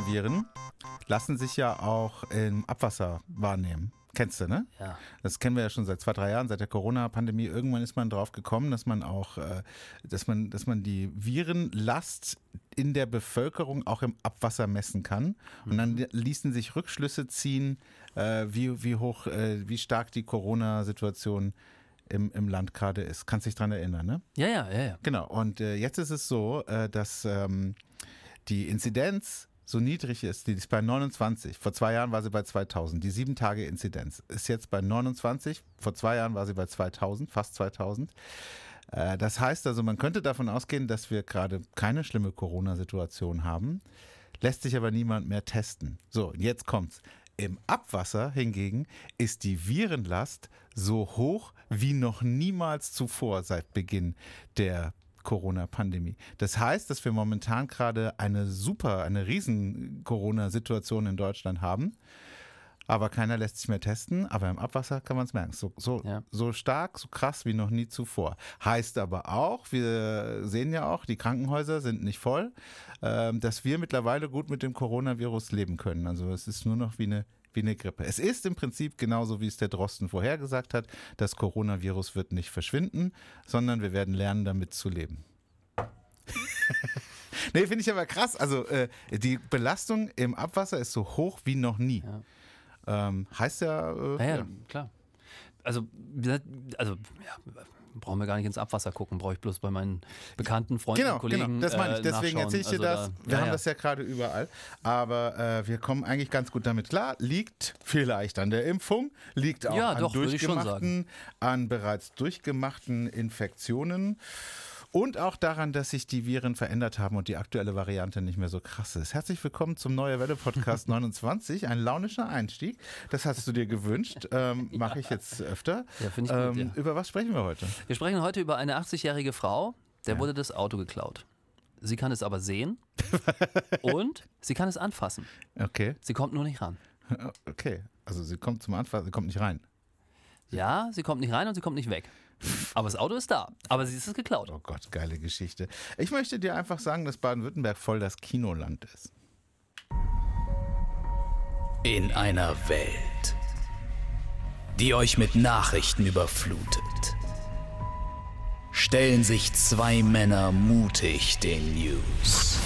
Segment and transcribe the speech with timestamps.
[0.00, 0.46] Coronaviren
[1.08, 3.92] lassen sich ja auch im Abwasser wahrnehmen.
[4.14, 4.66] Kennst du, ne?
[4.78, 4.98] Ja.
[5.22, 7.44] Das kennen wir ja schon seit zwei, drei Jahren, seit der Corona-Pandemie.
[7.44, 9.62] Irgendwann ist man drauf gekommen, dass man auch, äh,
[10.02, 12.38] dass man, dass man die Virenlast
[12.74, 15.36] in der Bevölkerung auch im Abwasser messen kann.
[15.66, 17.78] Und dann ließen sich Rückschlüsse ziehen,
[18.14, 21.52] äh, wie, wie hoch, äh, wie stark die Corona-Situation
[22.08, 23.26] im, im Land gerade ist.
[23.26, 24.22] Kannst dich dran erinnern, ne?
[24.36, 24.98] Ja, ja, ja, ja.
[25.02, 25.26] Genau.
[25.28, 27.76] Und jetzt ist es so, dass ähm,
[28.48, 31.58] die Inzidenz so niedrig ist, die ist bei 29.
[31.58, 33.02] Vor zwei Jahren war sie bei 2000.
[33.02, 35.62] Die sieben Tage Inzidenz ist jetzt bei 29.
[35.78, 38.12] Vor zwei Jahren war sie bei 2000, fast 2000.
[38.92, 43.80] Äh, Das heißt also, man könnte davon ausgehen, dass wir gerade keine schlimme Corona-Situation haben.
[44.40, 45.98] Lässt sich aber niemand mehr testen.
[46.08, 47.02] So, jetzt kommt's.
[47.36, 54.14] Im Abwasser hingegen ist die Virenlast so hoch wie noch niemals zuvor seit Beginn
[54.56, 56.16] der Corona-Pandemie.
[56.38, 61.92] Das heißt, dass wir momentan gerade eine super, eine riesen Corona-Situation in Deutschland haben.
[62.86, 65.52] Aber keiner lässt sich mehr testen, aber im Abwasser kann man es merken.
[65.52, 66.24] So, so, Ja.
[66.32, 68.36] so stark, so krass wie noch nie zuvor.
[68.64, 72.52] Heißt aber auch, wir sehen ja auch, die Krankenhäuser sind nicht voll,
[73.00, 76.08] ähm, dass wir mittlerweile gut mit dem Coronavirus leben können.
[76.08, 78.04] Also es ist nur noch wie eine, wie eine Grippe.
[78.04, 80.86] Es ist im Prinzip genauso, wie es der Drosten vorhergesagt hat.
[81.16, 83.12] Das Coronavirus wird nicht verschwinden,
[83.46, 85.24] sondern wir werden lernen, damit zu leben.
[87.54, 88.36] nee, finde ich aber krass.
[88.36, 92.02] Also äh, die Belastung im Abwasser ist so hoch wie noch nie.
[92.86, 94.90] Ähm, heißt ja, äh, Ja, ja, klar.
[95.62, 95.86] Also,
[96.78, 97.62] also ja,
[97.98, 100.00] brauchen wir gar nicht ins Abwasser gucken, brauche ich bloß bei meinen
[100.36, 101.46] bekannten Freunden Genau, und Kollegen.
[101.46, 101.98] genau, das meine ich.
[102.00, 103.06] äh, Deswegen erzähle ich dir Also das.
[103.08, 103.52] da- Wir ja, haben ja.
[103.52, 104.48] das ja gerade überall.
[104.82, 107.16] Aber äh, wir kommen eigentlich ganz gut damit klar.
[107.18, 111.06] Liegt vielleicht an der Impfung, liegt auch Ja, an doch, durchgemachten,
[111.40, 114.18] an bereits durchgemachten Infektionen.
[114.92, 118.48] Und auch daran, dass sich die Viren verändert haben und die aktuelle Variante nicht mehr
[118.48, 119.14] so krass ist.
[119.14, 121.68] Herzlich willkommen zum Neue Welle Podcast 29.
[121.68, 122.76] Ein launischer Einstieg.
[123.10, 124.26] Das hast du dir gewünscht.
[124.32, 125.84] Ähm, Mache ich jetzt öfter.
[126.00, 126.80] Ja, finde ich gut, ähm, ja.
[126.80, 127.66] Über was sprechen wir heute?
[127.86, 131.24] Wir sprechen heute über eine 80-jährige Frau, der wurde das Auto geklaut.
[131.80, 132.76] Sie kann es aber sehen
[133.82, 135.24] und sie kann es anfassen.
[135.56, 135.94] Okay.
[136.00, 136.78] Sie kommt nur nicht ran.
[137.48, 137.84] Okay.
[138.04, 139.60] Also sie kommt zum Anfang, sie kommt nicht rein.
[140.50, 142.10] Ja, sie kommt nicht rein und sie kommt nicht weg.
[142.74, 143.48] Aber das Auto ist da.
[143.68, 144.50] Aber sie ist es geklaut.
[144.50, 145.68] Oh Gott, geile Geschichte.
[145.98, 149.12] Ich möchte dir einfach sagen, dass Baden-Württemberg voll das Kinoland ist.
[151.82, 153.36] In einer Welt,
[154.78, 157.16] die euch mit Nachrichten überflutet,
[158.72, 162.58] stellen sich zwei Männer mutig den News,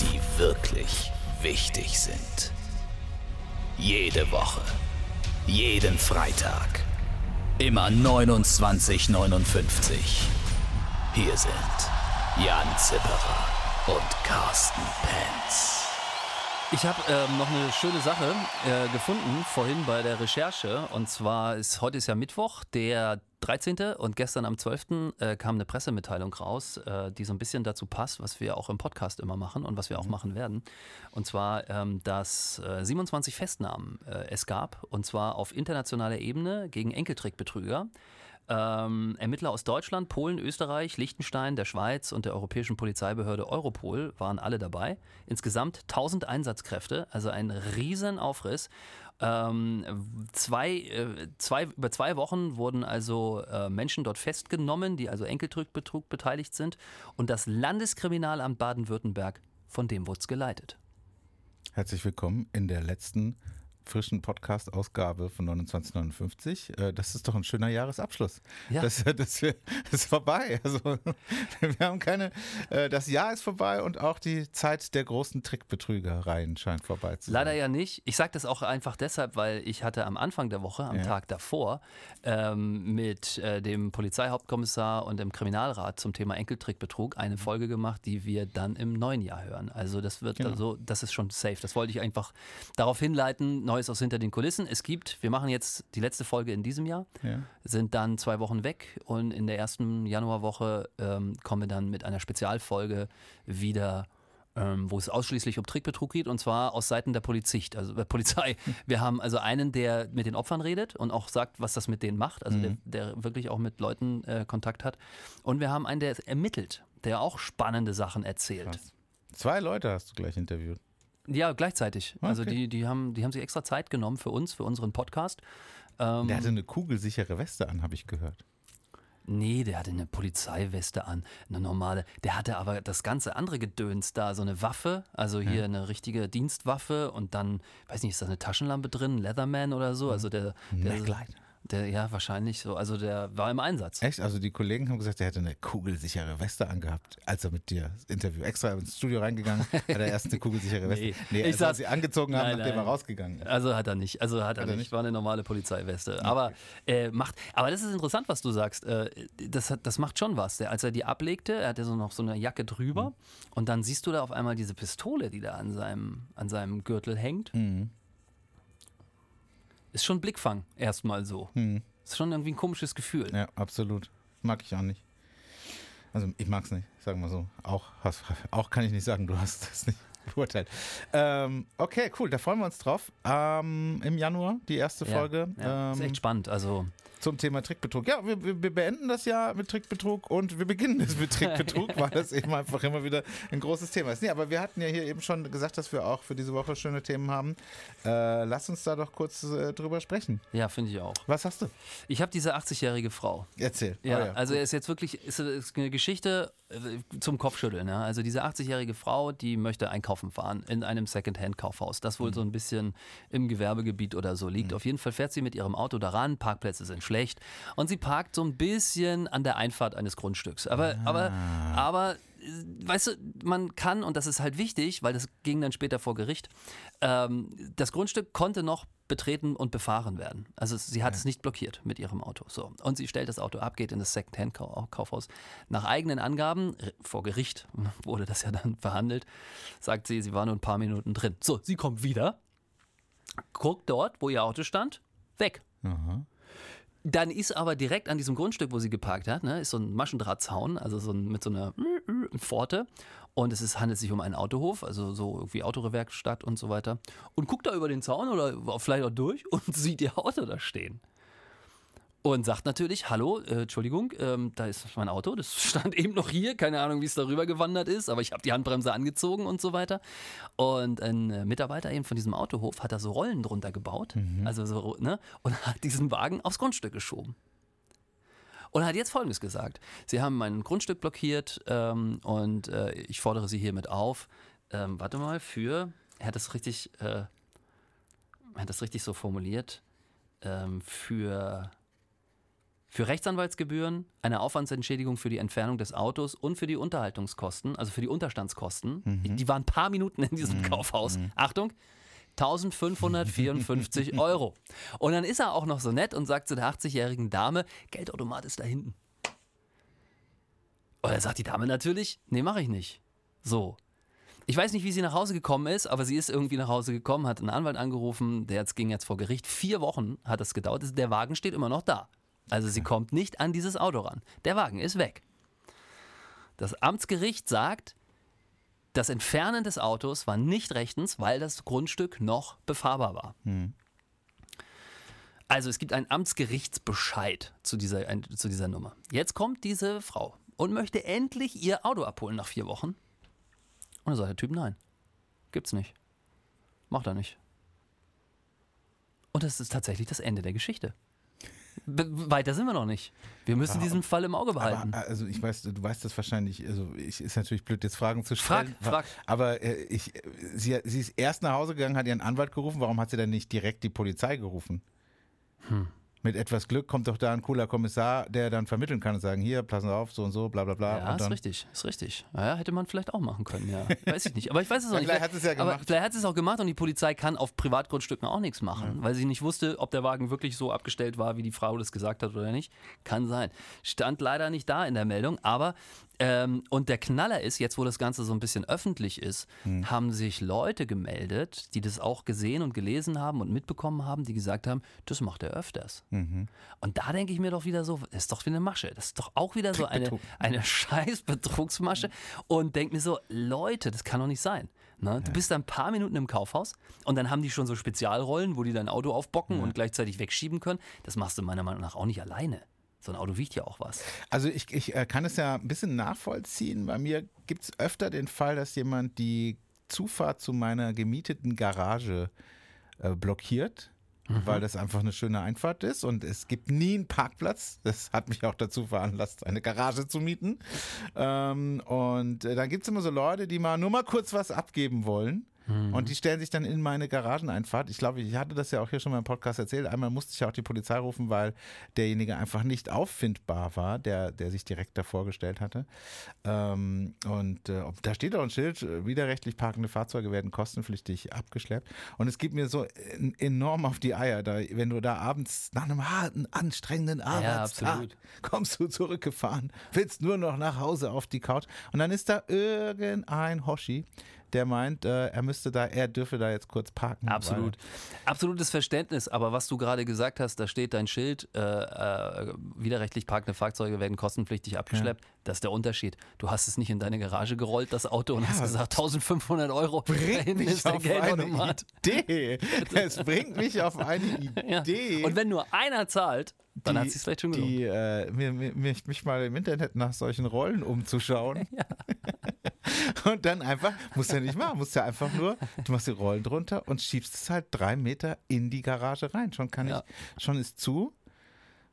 [0.00, 1.10] die wirklich
[1.42, 2.52] wichtig sind.
[3.78, 4.60] Jede Woche,
[5.46, 6.84] jeden Freitag,
[7.60, 10.24] immer 29,59.
[11.12, 11.52] Hier sind
[12.42, 13.44] Jan Zipperer
[13.86, 15.84] und Carsten Penz.
[16.72, 18.34] Ich habe ähm, noch eine schöne Sache
[18.66, 20.88] äh, gefunden vorhin bei der Recherche.
[20.92, 23.94] Und zwar ist heute ist ja Mittwoch, der 13.
[23.96, 25.14] und gestern am 12.
[25.18, 28.68] Äh, kam eine Pressemitteilung raus, äh, die so ein bisschen dazu passt, was wir auch
[28.68, 30.62] im Podcast immer machen und was wir auch machen werden.
[31.10, 34.84] Und zwar, ähm, dass äh, 27 Festnahmen äh, es gab.
[34.90, 37.86] Und zwar auf internationaler Ebene gegen Enkeltrickbetrüger.
[38.50, 44.40] Ähm, Ermittler aus Deutschland, Polen, Österreich, Liechtenstein, der Schweiz und der europäischen Polizeibehörde Europol waren
[44.40, 44.98] alle dabei.
[45.26, 48.68] Insgesamt 1000 Einsatzkräfte, also ein riesen Aufriss.
[49.20, 55.24] Ähm, zwei, äh, zwei, über zwei Wochen wurden also äh, Menschen dort festgenommen, die also
[55.24, 56.78] Enkeltrickbetrug beteiligt sind.
[57.16, 60.78] Und das Landeskriminalamt Baden-Württemberg, von dem wurde es geleitet.
[61.72, 63.36] Herzlich willkommen in der letzten
[63.84, 66.78] frischen Podcast-Ausgabe von 2959.
[66.78, 68.40] Äh, Das ist doch ein schöner Jahresabschluss.
[68.68, 68.82] Ja.
[68.82, 69.42] Das, das, das
[69.92, 70.60] ist vorbei.
[70.64, 70.80] Also,
[71.60, 72.30] wir haben keine,
[72.70, 77.30] äh, das Jahr ist vorbei und auch die Zeit der großen Trickbetrügereien scheint vorbei zu
[77.30, 77.34] sein.
[77.34, 78.02] Leider ja nicht.
[78.04, 81.02] Ich sage das auch einfach deshalb, weil ich hatte am Anfang der Woche, am Ja.
[81.02, 81.80] Tag davor,
[82.22, 88.24] ähm, mit äh, dem Polizeihauptkommissar und dem Kriminalrat zum Thema Enkeltrickbetrug eine Folge gemacht, die
[88.24, 89.68] wir dann im neuen Jahr hören.
[89.70, 90.50] Also das wird Genau.
[90.50, 91.56] also, das ist schon safe.
[91.60, 92.32] Das wollte ich einfach
[92.76, 93.64] darauf hinleiten.
[93.80, 94.66] Neues aus hinter den Kulissen.
[94.66, 97.42] Es gibt, wir machen jetzt die letzte Folge in diesem Jahr, Ja.
[97.64, 102.04] sind dann zwei Wochen weg und in der ersten Januarwoche ähm, kommen wir dann mit
[102.04, 103.08] einer Spezialfolge
[103.46, 104.06] wieder
[104.56, 107.62] ähm, wo es ausschließlich um Trickbetrug geht und zwar aus Seiten der Polizei.
[107.76, 108.56] Also der Polizei.
[108.86, 112.02] Wir haben also einen, der mit den Opfern redet und auch sagt, was das mit
[112.02, 114.98] denen macht, also der, der wirklich auch mit Leuten äh, Kontakt hat.
[115.44, 118.72] Und wir haben einen, der ermittelt, der auch spannende Sachen erzählt.
[118.72, 118.92] Krass.
[119.32, 120.80] Zwei Leute hast du gleich interviewt.
[121.30, 122.16] Ja, gleichzeitig.
[122.20, 122.50] Also Okay.
[122.50, 125.40] die, die, haben, die haben sich extra Zeit genommen für uns, für unseren Podcast.
[125.98, 128.44] Ähm, Der hatte eine kugelsichere Weste an, habe ich gehört.
[129.26, 132.04] Nee, der hatte eine Polizeiweste an, eine normale.
[132.24, 136.28] Der hatte aber das ganze andere Gedöns da, so eine Waffe, also hier eine richtige
[136.28, 140.10] Dienstwaffe und dann, weiß nicht, ist da eine Taschenlampe drin, Leatherman oder so.
[140.10, 141.34] Also der, der, Maglite.
[141.72, 144.02] Der ja wahrscheinlich so, also der war im Einsatz.
[144.02, 144.20] Echt?
[144.20, 147.90] Also die Kollegen haben gesagt, er hätte eine kugelsichere Weste angehabt, als er mit dir
[147.94, 151.00] das Interview extra ins Studio reingegangen, hat er erst eine kugelsichere Weste.
[151.04, 152.86] Nee, Nee, ich als er sag- sie angezogen haben, Nein, nachdem er nein.
[152.86, 153.46] rausgegangen ist.
[153.46, 154.20] Also hat er nicht.
[154.22, 154.78] Also hat er, Hat er nicht.
[154.78, 154.92] nicht?
[154.92, 156.24] War eine normale Polizeiweste.
[156.24, 156.52] Aber
[156.86, 157.34] äh, macht.
[157.54, 158.84] Aber das ist interessant, was du sagst.
[158.84, 159.10] Äh,
[159.48, 160.56] das, hat, das macht schon was.
[160.58, 163.12] Der, als er die ablegte, er hatte so noch so eine Jacke drüber
[163.54, 166.84] und dann siehst du da auf einmal diese Pistole, die da an seinem, an seinem
[166.84, 167.52] Gürtel hängt.
[169.92, 171.50] Ist schon Blickfang erstmal so.
[172.04, 173.30] Ist schon irgendwie ein komisches Gefühl.
[173.32, 174.10] Ja, absolut.
[174.42, 175.02] Mag ich auch nicht.
[176.12, 177.46] Also ich mag es nicht, sagen wir so.
[177.62, 179.98] Auch, hast, auch kann ich nicht sagen, du hast das nicht
[180.34, 180.68] beurteilt.
[181.12, 183.12] Ähm, okay, cool, da freuen wir uns drauf.
[183.24, 186.48] Ähm, Im Januar die erste Ja, Folge Ja, ist ähm, echt spannend.
[186.48, 186.86] Also
[187.20, 188.06] zum Thema Trickbetrug.
[188.06, 192.10] Ja, wir, wir, beenden das Jahr mit Trickbetrug und wir beginnen es mit Trickbetrug, weil
[192.10, 194.22] das eben einfach immer wieder ein großes Thema ist.
[194.22, 196.76] Nee, aber wir hatten ja hier eben schon gesagt, dass wir auch für diese Woche
[196.76, 197.56] schöne Themen haben.
[198.04, 200.40] Äh, lass uns da doch kurz äh, drüber sprechen.
[200.52, 201.14] ja, finde ich auch.
[201.26, 201.70] Was hast du?
[202.08, 203.46] Ich habe diese 80-jährige Frau.
[203.56, 203.98] Erzähl.
[204.02, 206.78] Ja, Oh also er ist jetzt wirklich ist, ist eine Geschichte äh,
[207.20, 207.88] zum Kopfschütteln.
[207.88, 208.02] Ja?
[208.02, 212.52] Also diese 80-jährige Frau, die möchte einkaufen fahren in einem Secondhand-Kaufhaus, das wohl so ein
[212.52, 212.94] bisschen
[213.30, 214.72] im Gewerbegebiet oder so liegt.
[214.72, 217.40] Auf jeden Fall fährt sie mit ihrem Auto daran, Parkplätze sind schlecht
[217.74, 220.68] und sie parkt so ein bisschen an der Einfahrt eines Grundstücks.
[220.68, 221.32] Aber, aber,
[221.74, 223.10] aber äh, weißt du,
[223.42, 226.48] man kann, und das ist halt wichtig, weil das ging dann später vor Gericht,
[227.00, 230.46] ähm, das Grundstück konnte noch betreten und befahren werden.
[230.54, 232.44] Also sie hat es nicht blockiert mit ihrem Auto.
[232.46, 232.72] So.
[232.84, 235.26] Und sie stellt das Auto ab, geht in das Second-Hand-Kaufhaus.
[235.68, 237.66] Nach eigenen Angaben, vor Gericht
[238.04, 239.26] wurde das ja dann verhandelt,
[239.80, 241.34] sagt sie, sie war nur ein paar Minuten drin.
[241.42, 242.38] So, sie kommt wieder,
[243.52, 245.02] guckt dort, wo ihr Auto stand,
[245.38, 245.62] weg.
[247.02, 249.94] Dann ist aber direkt an diesem Grundstück, wo sie geparkt hat, ne, ist so ein
[249.94, 251.74] Maschendrahtzaun, also so ein, mit so einer
[252.36, 252.86] Pforte.
[253.34, 256.98] Und es ist, handelt sich um einen Autohof, also so irgendwie Autorewerkstatt und so weiter.
[257.34, 260.58] Und guckt da über den Zaun oder vielleicht auch durch und sieht ihr Auto da
[260.58, 261.00] stehen.
[262.22, 266.28] Und sagt natürlich, hallo, äh, Entschuldigung, ähm, da ist mein Auto, das stand eben noch
[266.28, 269.60] hier, keine Ahnung, wie es darüber gewandert ist, aber ich habe die Handbremse angezogen und
[269.60, 270.02] so weiter.
[270.56, 274.66] Und ein äh, Mitarbeiter eben von diesem Autohof hat da so Rollen drunter gebaut, also
[274.66, 277.36] so, ne, und hat diesen Wagen aufs Grundstück geschoben.
[278.70, 279.80] Und hat jetzt Folgendes gesagt.
[280.06, 284.28] Sie haben mein Grundstück blockiert ähm, und äh, ich fordere Sie hiermit auf.
[284.70, 287.28] Ähm, warte mal, für, er hat das richtig, äh, er
[288.56, 289.82] hat das richtig so formuliert,
[290.42, 291.70] ähm, für,
[292.90, 298.00] für Rechtsanwaltsgebühren, eine Aufwandsentschädigung für die Entfernung des Autos und für die Unterhaltungskosten, also für
[298.00, 299.02] die Unterstandskosten.
[299.36, 301.16] Die waren ein paar Minuten in diesem Kaufhaus.
[301.36, 301.72] Achtung,
[302.36, 304.54] 1554 Euro.
[304.98, 308.44] Und dann ist er auch noch so nett und sagt zu der 80-jährigen Dame, Geldautomat
[308.44, 308.94] ist da hinten.
[311.02, 313.00] Und dann sagt die Dame natürlich, nee, mache ich nicht.
[313.42, 313.76] So.
[314.46, 316.92] Ich weiß nicht, wie sie nach Hause gekommen ist, aber sie ist irgendwie nach Hause
[316.92, 319.46] gekommen, hat einen Anwalt angerufen, der jetzt ging jetzt vor Gericht.
[319.46, 320.98] Vier Wochen hat es gedauert.
[320.98, 322.08] Der Wagen steht immer noch da.
[322.50, 324.22] Also sie kommt nicht an dieses Auto ran.
[324.44, 325.22] Der Wagen ist weg.
[326.56, 327.94] Das Amtsgericht sagt,
[328.92, 333.34] das Entfernen des Autos war nicht rechtens, weil das Grundstück noch befahrbar war.
[335.48, 338.94] Also es gibt einen Amtsgerichtsbescheid zu dieser, ein, zu dieser Nummer.
[339.10, 342.88] Jetzt kommt diese Frau und möchte endlich ihr Auto abholen nach vier Wochen.
[344.04, 344.76] Und dann sagt der Typ, nein,
[345.52, 345.94] gibt's nicht.
[346.88, 347.38] Macht er nicht.
[349.32, 350.94] Und das ist tatsächlich das Ende der Geschichte.
[351.96, 353.12] Weiter sind wir noch nicht.
[353.46, 354.94] Wir müssen diesen Fall im Auge behalten.
[354.94, 358.24] Aber, also ich weiß, du weißt das wahrscheinlich, also ich, ist natürlich blöd, jetzt Fragen
[358.24, 358.76] zu Frag, stellen.
[358.80, 359.04] frag.
[359.26, 360.12] Aber äh, ich,
[360.54, 363.30] sie, sie ist erst nach Hause gegangen, hat ihren Anwalt gerufen, warum hat sie dann
[363.30, 364.82] nicht direkt die Polizei gerufen?
[365.68, 365.88] Hm.
[366.22, 369.40] Mit etwas Glück kommt doch da ein cooler Kommissar, der dann vermitteln kann und sagen,
[369.40, 370.98] hier, passen Sie auf, so und so, bla bla bla.
[370.98, 372.26] Ja, ist richtig, ist richtig.
[372.36, 373.86] Ja, hätte man vielleicht auch machen können, ja.
[374.12, 374.50] Weiß ich nicht.
[374.50, 375.08] Aber ich weiß es auch Ja, nicht.
[375.08, 375.84] vielleicht hat es ja Aber gemacht.
[375.86, 379.14] vielleicht hat es auch gemacht und die Polizei kann auf Privatgrundstücken auch nichts machen, weil
[379.14, 382.22] sie nicht wusste, ob der Wagen wirklich so abgestellt war, wie die Frau das gesagt
[382.22, 382.70] hat oder nicht.
[383.04, 383.50] Kann sein.
[383.82, 385.74] Stand leider nicht da in der Meldung, aber
[386.20, 389.90] ähm, und der Knaller ist, jetzt wo das Ganze so ein bisschen öffentlich ist, Hm.
[389.90, 394.34] haben sich Leute gemeldet, die das auch gesehen und gelesen haben und mitbekommen haben, die
[394.34, 396.04] gesagt haben, das macht er öfters.
[396.10, 396.46] Mhm.
[396.80, 398.92] Und da denke ich mir doch wieder so, das ist doch wie eine Masche.
[398.94, 402.10] Das ist doch auch wieder so eine, eine scheiß Betrugsmasche.
[402.46, 404.68] Und denke mir so, Leute, das kann doch nicht sein.
[404.98, 405.22] Ne?
[405.24, 406.74] Du bist da ein paar Minuten im Kaufhaus
[407.06, 410.60] und dann haben die schon so Spezialrollen, wo die dein Auto aufbocken und gleichzeitig wegschieben
[410.60, 410.78] können.
[411.02, 412.60] Das machst du meiner Meinung nach auch nicht alleine.
[413.00, 414.02] So ein Auto wiegt ja auch was.
[414.28, 416.86] Also ich, ich äh, kann es ja ein bisschen nachvollziehen.
[416.86, 419.56] Bei mir gibt es öfter den Fall, dass jemand die
[419.88, 422.30] Zufahrt zu meiner gemieteten Garage
[422.98, 423.90] äh, blockiert
[424.44, 427.80] weil das einfach eine schöne Einfahrt ist und es gibt nie einen Parkplatz.
[427.82, 430.58] Das hat mich auch dazu veranlasst, eine Garage zu mieten.
[431.16, 434.50] Ähm, und äh, dann gibt es immer so Leute, die mal nur mal kurz was
[434.50, 435.46] abgeben wollen.
[435.70, 435.94] Mhm.
[435.94, 437.90] Und die stellen sich dann in meine Garageneinfahrt.
[437.90, 439.86] Ich glaube, ich hatte das ja auch hier schon mal im Podcast erzählt.
[439.86, 441.54] Einmal musste ich ja auch die Polizei rufen, weil
[441.96, 445.86] derjenige einfach nicht auffindbar war, der, der sich direkt davor gestellt hatte.
[446.44, 451.88] Ähm, und äh, da steht auch ein Schild, äh, widerrechtlich parkende Fahrzeuge werden kostenpflichtig abgeschleppt.
[452.18, 452.84] Und es geht mir so
[453.16, 457.88] en- enorm auf die Eier, da, wenn du da abends nach einem harten, anstrengenden Arbeitstag
[457.88, 458.16] absolut.
[458.42, 462.42] kommst du zurückgefahren, willst nur noch nach Hause auf die Couch und dann ist da
[462.48, 464.04] irgendein Hoshi,
[464.54, 467.28] der meint, äh, er müsste da, er dürfe da jetzt kurz parken.
[467.28, 467.76] Absolut.
[468.24, 473.26] Absolutes Verständnis, aber was du gerade gesagt hast, da steht dein Schild, äh, äh, widerrechtlich
[473.26, 475.24] parkende Fahrzeuge werden kostenpflichtig abgeschleppt.
[475.44, 476.16] Das ist der Unterschied.
[476.38, 480.02] Du hast es nicht in deine Garage gerollt, das Auto, und hast gesagt, 1500 Euro.
[480.02, 481.74] Bringt mich auf eine.
[482.04, 482.58] Idee.
[482.94, 484.20] Es bringt mich auf eine
[484.66, 484.80] Ja.
[484.80, 485.24] Idee.
[485.24, 487.70] Und wenn nur einer zahlt, dann hat es sich vielleicht schon gelohnt.
[487.70, 491.66] die, äh, mir, mir, mich, mich mal im Internet nach solchen Rollen umzuschauen.
[493.24, 496.12] und dann einfach, musst du ja nicht machen, musst ja einfach nur, du machst die
[496.12, 499.52] Rollen drunter und schiebst es halt drei Meter in die Garage rein.
[499.52, 500.02] Schon kann Ja.
[500.36, 501.12] ich, schon ist zu,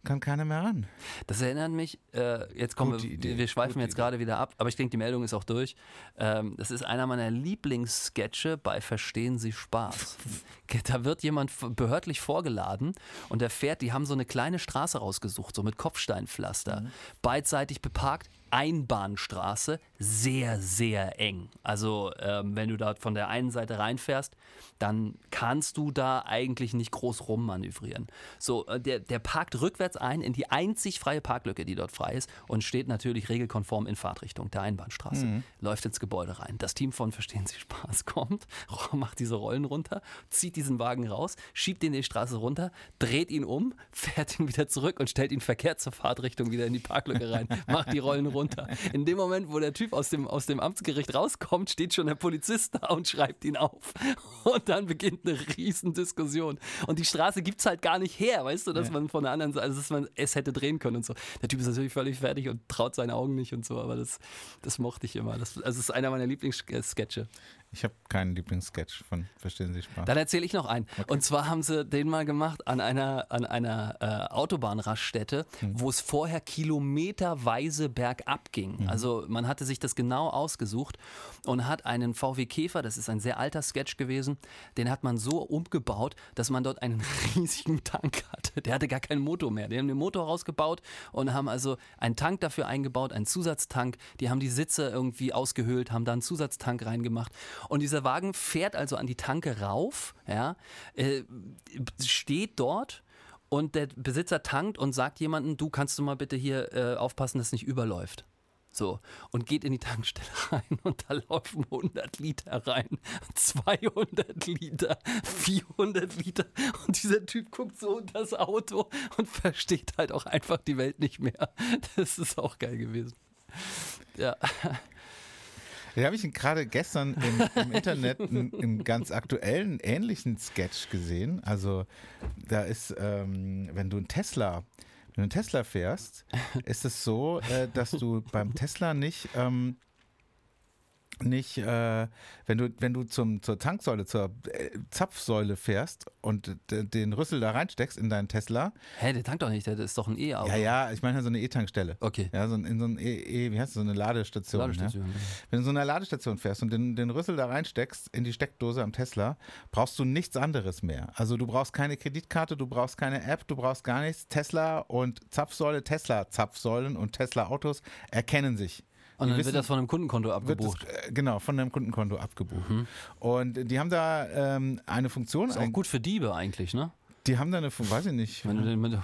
[0.04, 0.88] kann keiner mehr ran.
[1.26, 4.02] Das erinnert mich, äh, jetzt kommen wir, Idee, wir schweifen jetzt Idee.
[4.02, 5.76] gerade wieder ab, aber ich denke, die Meldung ist auch durch.
[6.18, 10.16] Ähm, das ist einer meiner Lieblingssketche bei Verstehen Sie Spaß.
[10.86, 12.94] da wird jemand behördlich vorgeladen
[13.28, 16.92] und der fährt, die haben so eine kleine Straße rausgesucht, so mit Kopfsteinpflaster, Mhm.
[17.22, 18.30] beidseitig beparkt.
[18.52, 21.50] Einbahnstraße, sehr, sehr eng.
[21.64, 24.36] Also ähm, wenn du da von der einen Seite reinfährst,
[24.80, 28.08] dann kannst du da eigentlich nicht groß rummanövrieren.
[28.40, 32.14] So, äh, der, der parkt rückwärts ein in die einzig freie Parklücke, die dort frei
[32.14, 35.44] ist und steht natürlich regelkonform in Fahrtrichtung der Einbahnstraße.
[35.62, 36.58] Läuft ins Gebäude rein.
[36.58, 38.48] Das Team von Verstehen Sie Spaß kommt,
[38.92, 43.44] macht diese Rollen runter, zieht diesen Wagen raus, schiebt ihn die Straße runter, dreht ihn
[43.44, 47.32] um, fährt ihn wieder zurück und stellt ihn verkehrt zur Fahrtrichtung wieder in die Parklücke
[47.32, 48.37] rein, macht die Rollen runter.
[48.94, 52.16] In dem Moment, wo der Typ aus dem, aus dem Amtsgericht rauskommt, steht schon der
[52.16, 53.94] Polizist da und schreibt ihn auf.
[54.44, 56.60] Und dann beginnt eine riesen Diskussion.
[56.88, 59.34] Und die Straße gibt es halt gar nicht her, weißt du, dass man von der
[59.34, 61.14] anderen Seite, also dass man es hätte drehen können und so.
[61.42, 64.20] Der Typ ist natürlich völlig fertig und traut seine Augen nicht und so, aber das,
[64.62, 65.38] das mochte ich immer.
[65.38, 67.28] Das, also das ist einer meiner Lieblingssketche.
[67.72, 70.06] Ich habe keinen Lieblingssketch von Verstehen Sie Spaß.
[70.06, 70.88] Dann erzähle ich noch einen.
[71.08, 76.00] Und zwar haben sie den mal gemacht an einer, an einer äh, Autobahnraststätte, wo es
[76.00, 78.88] vorher kilometerweise bergab ging.
[78.88, 80.98] Also man hatte sich das genau ausgesucht
[81.46, 84.38] und hat einen VW Käfer, das ist ein sehr alter Sketch gewesen,
[84.78, 87.02] den hat man so umgebaut, dass man dort einen
[87.36, 88.62] riesigen Tank hatte.
[88.62, 89.68] Der hatte gar keinen Motor mehr.
[89.68, 90.82] Die haben den Motor rausgebaut
[91.12, 93.98] und haben also einen Tank dafür eingebaut, einen Zusatztank.
[94.20, 97.32] Die haben die Sitze irgendwie ausgehöhlt, haben da einen Zusatztank reingemacht.
[97.70, 100.56] Und dieser Wagen fährt also an die Tanke rauf, ja,
[100.96, 101.24] äh,
[102.04, 103.04] steht dort
[103.50, 107.38] und der Besitzer tankt und sagt jemandem, du kannst du mal bitte hier äh, aufpassen,
[107.38, 108.26] dass es nicht überläuft.
[108.72, 109.00] So,
[109.32, 113.00] und geht in die Tankstelle rein und da laufen 100 Liter rein,
[113.34, 116.46] 200 Liter, 400 Liter
[116.86, 118.88] und dieser Typ guckt so unter das Auto
[119.18, 121.50] und versteht halt auch einfach die Welt nicht mehr.
[121.96, 123.16] Das ist auch geil gewesen.
[124.16, 124.36] Ja,
[125.98, 131.44] Da habe ich gerade gestern im, im Internet einen, einen ganz aktuellen, ähnlichen Sketch gesehen.
[131.44, 131.86] Also
[132.48, 136.26] da ist, ähm, wenn du einen Tesla, wenn du einen Tesla fährst,
[136.66, 139.78] ist es so, äh, dass du beim Tesla nicht ähm,
[141.24, 142.08] nicht, äh,
[142.46, 147.52] wenn du, wenn du zum, zur Tanksäule, zur äh, Zapfsäule fährst und den Rüssel da
[147.52, 148.74] reinsteckst in deinen Tesla.
[149.00, 150.50] hä, der tankt doch nicht, der ist doch ein E-Auto.
[150.50, 151.98] Ja, ja, ich meine so eine E-Tankstelle.
[152.00, 152.30] Okay.
[152.34, 154.62] Ja, so ein, in so ein E, e wie heißt das, so eine Ladestation.
[154.62, 155.08] Ladestation, Ja?
[155.08, 155.26] genau.
[155.50, 158.84] Wenn du so eine Ladestation fährst und den, den Rüssel da reinsteckst in die Steckdose
[158.84, 159.38] am Tesla,
[159.72, 161.10] brauchst du nichts anderes mehr.
[161.16, 164.28] Also du brauchst keine Kreditkarte, du brauchst keine App, du brauchst gar nichts.
[164.28, 167.82] Tesla und Zapfsäule, Tesla-Zapfsäulen und Tesla-Autos
[168.12, 168.84] erkennen sich.
[169.18, 170.86] Und dann wissen- wird das von einem Kundenkonto wird das, abgebucht.
[171.08, 172.62] äh, genau, von deinem Kundenkonto abgebucht.
[173.20, 176.92] Und die haben da ähm, eine Funktion, ist auch gut für Diebe eigentlich, ne?
[177.28, 178.46] Die haben da eine, weiß ich nicht.
[178.48, 178.98] Wenn du den mit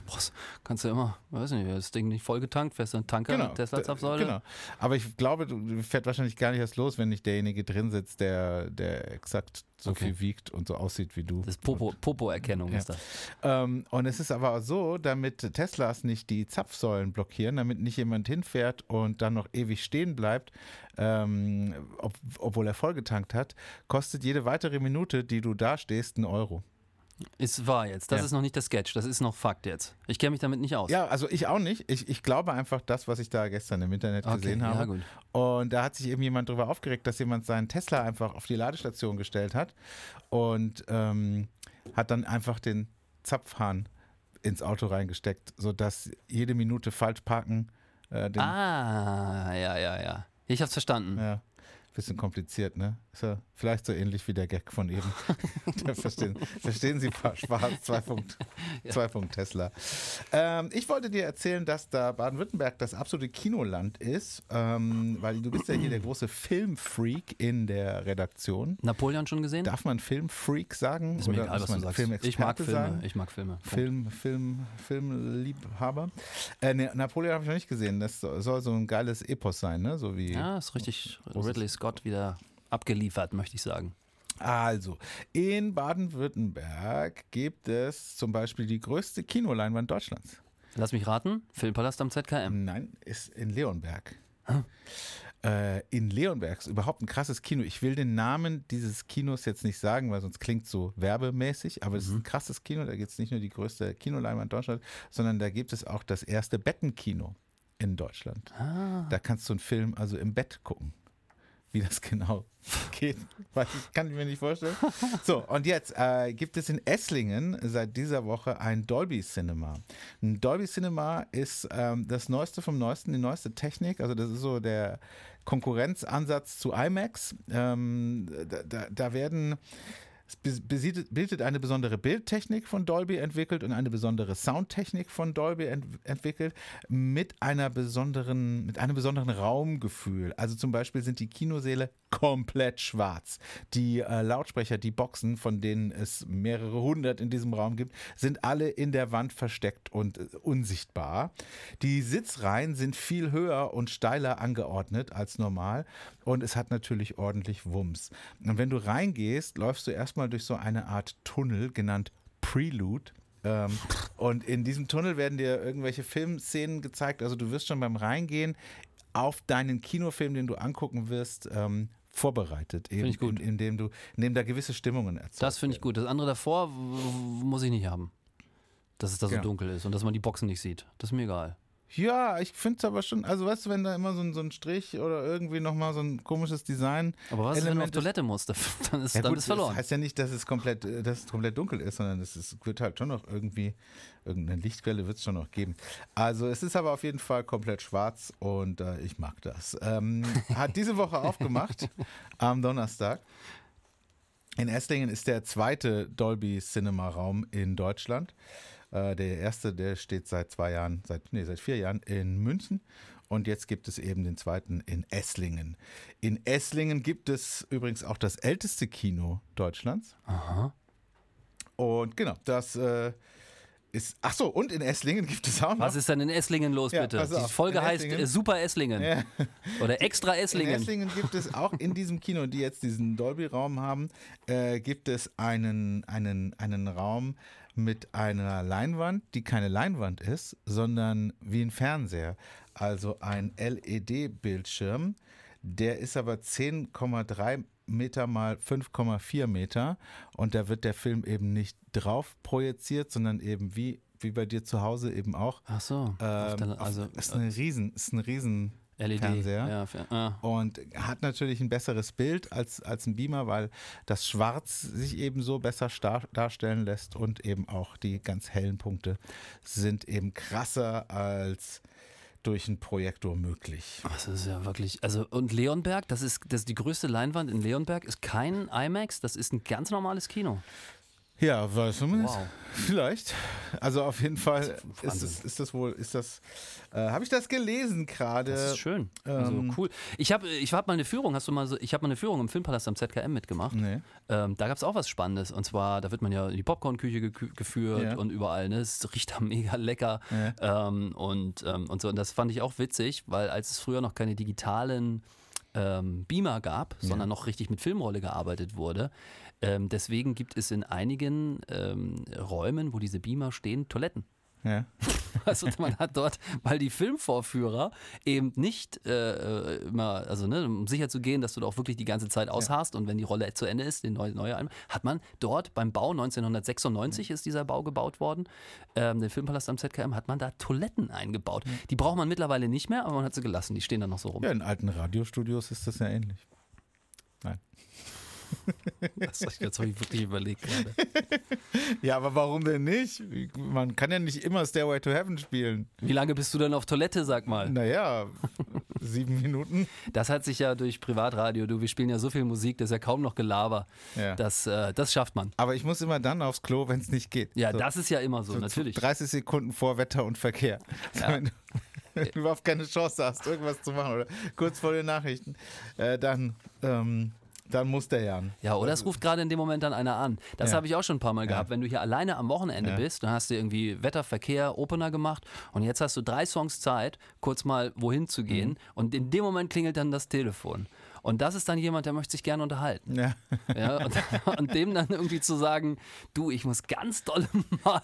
[0.64, 4.26] kannst du immer, weiß nicht, das Ding nicht voll getankt, fährst du einen Tanker, Tesla-Zapfsäule.
[4.26, 4.42] Genau.
[4.80, 8.20] Aber ich glaube, du fährt wahrscheinlich gar nicht erst los, wenn nicht derjenige drin sitzt,
[8.22, 10.06] der, der exakt so Okay.
[10.06, 11.40] viel wiegt und so aussieht wie du.
[11.42, 12.78] Das ist Popo- Popo-Erkennung Ja.
[12.78, 12.98] ist das.
[13.44, 18.28] Ähm, und es ist aber so, damit Teslas nicht die Zapfsäulen blockieren, damit nicht jemand
[18.28, 20.54] hinfährt und dann noch ewig stehen bleibt,
[20.98, 23.56] ähm, ob, obwohl er vollgetankt hat,
[23.90, 26.64] kostet jede weitere Minute, die du da stehst, einen Euro.
[27.38, 28.12] Ist wahr jetzt.
[28.12, 28.26] Das Ja.
[28.26, 29.96] ist noch nicht der Sketch, das ist noch Fakt jetzt.
[30.08, 30.90] Ich kenne mich damit nicht aus.
[30.90, 31.90] Ja, also ich auch nicht.
[31.90, 34.88] Ich, ich glaube einfach das, was ich da gestern im Internet Okay, gesehen ja, habe.
[34.88, 35.02] gut.
[35.32, 38.56] Und da hat sich eben jemand darüber aufgeregt, dass jemand seinen Tesla einfach auf die
[38.56, 39.74] Ladestation gestellt hat
[40.30, 41.48] und ähm,
[41.96, 42.88] hat dann einfach den
[43.24, 43.88] Zapfhahn
[44.42, 47.72] ins Auto reingesteckt, sodass jede Minute falsch parken.
[48.10, 50.26] Äh, den, Ah, ja, ja, ja.
[50.48, 51.18] Ich hab's verstanden.
[51.18, 51.42] Ja,
[51.94, 52.98] bisschen kompliziert, ne?
[53.12, 55.02] Ist ja vielleicht so ähnlich wie der Gag von eben.
[55.94, 58.38] Verstehen, verstehen Sie Spaß, zwei Punkt,
[58.90, 59.72] zwei Punkt Tesla.
[60.32, 65.52] Ähm, ich wollte dir erzählen, dass da Baden-Württemberg das absolute Kinoland ist, ähm, weil du
[65.52, 68.78] bist ja hier der große Filmfreak in der Redaktion.
[68.82, 69.64] Napoleon schon gesehen?
[69.64, 71.20] Darf man Filmfreak sagen?
[71.20, 72.26] Ist mir Oder egal, was du sagst.
[72.26, 72.72] Ich mag Filme.
[72.72, 73.02] sagen?
[73.04, 73.60] Ich mag Filme.
[73.62, 76.10] Film, Film, Filmliebhaber.
[76.62, 78.00] Äh, ne, Napoleon habe ich noch nicht gesehen.
[78.00, 80.00] Das soll so ein geiles Epos sein, ne?
[80.00, 80.34] So wie.
[80.34, 82.38] Ja, ist richtig Ridley Scott wieder
[82.70, 83.94] abgeliefert, möchte ich sagen.
[84.40, 84.98] Also,
[85.32, 90.42] in Baden-Württemberg gibt es zum Beispiel die größte Kinoleinwand Deutschlands.
[90.76, 92.64] Lass mich raten, Filmpalast am ZKM.
[92.64, 94.16] Nein, ist in Leonberg.
[95.46, 97.64] Äh, in Leonberg ist überhaupt ein krasses Kino.
[97.64, 101.98] Ich will den Namen dieses Kinos jetzt nicht sagen, weil sonst klingt so werbemäßig, aber
[101.98, 102.86] es ist ein krasses Kino.
[102.86, 106.24] Da gibt es nicht nur die größte Kinoleinwand Deutschlands, sondern da gibt es auch das
[106.24, 107.36] erste Bettenkino
[107.78, 108.54] in Deutschland.
[109.10, 110.94] Da kannst du einen Film also im Bett gucken.
[111.74, 112.46] Wie das genau
[112.92, 113.18] geht,
[113.56, 114.76] weiß ich, kann ich mir nicht vorstellen.
[115.24, 119.74] So, und jetzt äh, gibt es in Esslingen seit dieser Woche ein Dolby Cinema.
[120.22, 124.02] Ein Dolby Cinema ist ähm, das Neueste vom Neuesten, die neueste Technik.
[124.02, 125.00] Also das ist so der
[125.46, 127.36] Konkurrenzansatz zu IMAX.
[127.50, 129.56] Ähm, da, da, da werden
[130.44, 135.86] es bildet eine besondere Bildtechnik von Dolby entwickelt und eine besondere Soundtechnik von Dolby ent
[136.04, 136.54] entwickelt
[136.88, 140.34] mit einer besonderen, mit einem besonderen Raumgefühl.
[140.34, 143.40] Also zum Beispiel sind die Kinosäle komplett schwarz.
[143.74, 148.44] Die äh, Lautsprecher, die Boxen, von denen es mehrere hundert in diesem Raum gibt, sind
[148.44, 151.34] alle in der Wand versteckt und äh, unsichtbar.
[151.82, 155.88] Die Sitzreihen sind viel höher und steiler angeordnet als normal
[156.24, 158.12] und es hat natürlich ordentlich Wumms.
[158.46, 162.12] Und wenn du reingehst, läufst du erstmal durch so eine Art Tunnel, genannt
[162.42, 163.12] Prelude.
[163.44, 163.72] Ähm,
[164.18, 167.24] und in diesem Tunnel werden dir irgendwelche Filmszenen gezeigt.
[167.24, 168.56] Also du wirst schon beim Reingehen
[169.14, 172.92] auf deinen Kinofilm, den du angucken wirst, ähm, vorbereitet.
[172.92, 173.40] Eben, ich gut.
[173.40, 175.98] In, indem du, indem da gewisse Stimmungen erzeugt Das finde ich gut.
[175.98, 178.12] Das andere davor muss ich nicht haben.
[179.00, 179.44] Dass es da so Genau.
[179.44, 180.86] dunkel ist und dass man die Boxen nicht sieht.
[181.00, 181.58] Das ist mir egal.
[181.96, 184.40] Ja, ich finde es aber schon, also weißt du, wenn da immer so ein, so
[184.40, 187.14] ein Strich oder irgendwie nochmal so ein komisches Design.
[187.30, 188.50] Aber was ist, wenn du auf Toilette musst?
[188.92, 189.70] Dann ist, Ja, dann gut, ist verloren.
[189.70, 192.36] Das heißt ja nicht, dass es komplett, äh, dass es komplett dunkel ist, sondern es
[192.36, 193.76] ist, wird halt schon noch irgendwie,
[194.26, 195.76] irgendeine Lichtquelle wird es schon noch geben.
[196.16, 199.78] Also es ist aber auf jeden Fall komplett schwarz und äh, ich mag das.
[199.82, 200.24] Ähm,
[200.56, 201.90] hat diese Woche aufgemacht
[202.40, 203.22] am Donnerstag.
[204.58, 208.34] In Esslingen ist der zweite Dolby Cinema Raum in Deutschland.
[208.94, 212.82] Äh, der erste, der steht seit zwei Jahren, seit, nee, seit vier Jahren in München.
[213.28, 215.76] Und jetzt gibt es eben den zweiten in Esslingen.
[216.22, 220.16] In Esslingen gibt es übrigens auch das älteste Kino Deutschlands.
[220.26, 220.74] Aha.
[221.76, 223.14] Und genau, das äh,
[223.92, 224.16] ist.
[224.22, 225.80] Ach so, und in Esslingen gibt es auch noch.
[225.80, 227.28] Was ist denn in Esslingen los, bitte?
[227.28, 227.52] Die.
[227.52, 229.02] Folge In heißt Esslingen- äh, Super Esslingen.
[229.02, 229.24] Ja.
[229.82, 230.76] Oder Extra In Esslingen.
[230.76, 234.10] Esslingen gibt es auch in diesem Kino, die jetzt diesen Dolby-Raum haben,
[234.46, 237.36] äh, gibt es einen, einen, einen Raum
[237.76, 242.36] mit einer Leinwand, die keine Leinwand ist, sondern wie ein Fernseher.
[242.74, 245.16] Also ein LED-Bildschirm.
[245.62, 249.98] Der ist aber 10,3 Meter mal 5,4 Meter
[250.38, 254.64] und da wird der Film eben nicht drauf projiziert, sondern eben wie, wie bei dir
[254.64, 255.62] zu Hause eben auch.
[255.66, 256.16] Ach so.
[256.20, 259.20] Ähm, der- auf- also ist eine riesen, ist ein riesen LED.
[259.20, 259.68] Fernseher.
[259.68, 260.38] Ja, ah.
[260.42, 263.70] Und hat natürlich ein besseres Bild als, als ein Beamer, weil
[264.06, 268.78] das Schwarz sich eben so besser star darstellen lässt und eben auch die ganz hellen
[268.78, 269.18] Punkte
[269.64, 271.82] sind eben krasser als
[272.44, 274.02] durch einen Projektor möglich.
[274.04, 275.02] Das ist ja wirklich.
[275.02, 279.22] Also, und Leonberg, das ist, das ist die größte Leinwand in Leonberg, ist kein IMAX,
[279.22, 280.62] das ist ein ganz normales Kino.
[281.40, 282.36] Ja, weiß zumindest.
[282.36, 282.48] Wow.
[282.76, 283.36] Vielleicht.
[283.82, 286.42] Also auf jeden Fall ist, es, ist das wohl, ist das,
[286.92, 288.52] äh, habe ich das gelesen gerade.
[288.52, 289.10] Das ist schön.
[289.26, 289.90] Also ähm, cool.
[290.18, 292.16] Ich habe ich hab mal eine Führung, hast du mal so, ich habe mal eine
[292.16, 293.76] Führung im Filmpalast am ZKM mitgemacht.
[293.76, 294.02] Nee.
[294.30, 295.52] Ähm, da gab es auch was Spannendes.
[295.52, 298.16] Und zwar, da wird man ja in die Popcornküche gekü- geführt Ja.
[298.18, 298.70] und überall.
[298.70, 298.78] Ne?
[298.78, 300.20] Es riecht da mega lecker.
[300.62, 302.10] Ähm, und, ähm, und so.
[302.10, 305.22] Und das fand ich auch witzig, weil als es früher noch keine digitalen
[305.76, 309.10] ähm, Beamer gab, sondern noch richtig mit Filmrolle gearbeitet wurde.
[309.64, 314.26] Ähm, deswegen gibt es in einigen ähm, Räumen, wo diese Beamer stehen, Toiletten.
[314.64, 314.86] Ja.
[315.46, 317.92] Also man hat dort, weil die Filmvorführer
[318.24, 321.98] eben nicht äh, immer, also ne, um sicher zu gehen, dass du da auch wirklich
[321.98, 324.72] die ganze Zeit ausharrst und wenn die Rolle zu Ende ist, den neue, neue Album,
[324.90, 328.48] hat man dort beim Bau 1996 ist dieser Bau gebaut worden,
[328.96, 331.64] ähm, den Filmpalast am ZKM, hat man da Toiletten eingebaut.
[331.90, 334.20] Die braucht man mittlerweile nicht mehr, aber man hat sie gelassen, die stehen da noch
[334.20, 334.44] so rum.
[334.44, 336.48] ja, in alten Radiostudios ist das ja ähnlich.
[339.16, 340.94] Das, habe ich wirklich überlegt gerade.
[342.02, 343.24] Ja, aber warum denn nicht?
[343.58, 345.88] Man kann ja nicht immer Stairway to Heaven spielen.
[346.02, 347.70] Wie lange bist du denn auf Toilette, sag mal?
[347.70, 348.28] Naja,
[349.00, 349.88] sieben Minuten.
[350.12, 352.92] Das hat sich ja durch Privatradio, du, wir spielen ja so viel Musik, das ist
[352.92, 353.88] ja kaum noch Gelaber.
[354.16, 354.36] Ja.
[354.36, 355.52] Das, äh, das schafft man.
[355.58, 357.52] Aber ich muss immer dann aufs Klo, wenn es nicht geht.
[357.56, 358.96] Ja, So, das ist ja immer so, so natürlich.
[358.96, 360.80] 30 Sekunden vor Wetter und Verkehr.
[361.14, 361.34] So, Ja.
[361.34, 361.52] Wenn, du,
[362.14, 365.56] wenn du überhaupt keine Chance hast, irgendwas zu machen oder kurz vor den Nachrichten,
[365.98, 367.32] äh, dann, ähm,
[367.74, 368.54] dann muss der Jan.
[368.62, 370.38] Ja, oder es ruft gerade in dem Moment dann einer an.
[370.58, 370.78] Das Ja.
[370.78, 371.70] habe ich auch schon ein paar Mal gehabt.
[371.70, 372.96] Wenn du hier alleine am Wochenende Ja.
[372.98, 376.80] bist, dann hast du irgendwie Wetter, Verkehr, Opener gemacht und jetzt hast du drei Songs
[376.80, 378.76] Zeit, kurz mal wohin zu gehen Mhm.
[378.96, 380.88] und in dem Moment klingelt dann das Telefon.
[381.22, 383.16] Und das ist dann jemand, der möchte sich gerne unterhalten.
[383.16, 383.34] Ja.
[383.74, 384.14] Ja, und,
[384.60, 385.98] und dem dann irgendwie zu sagen,
[386.34, 387.48] du, ich muss ganz doll
[387.86, 388.02] mal,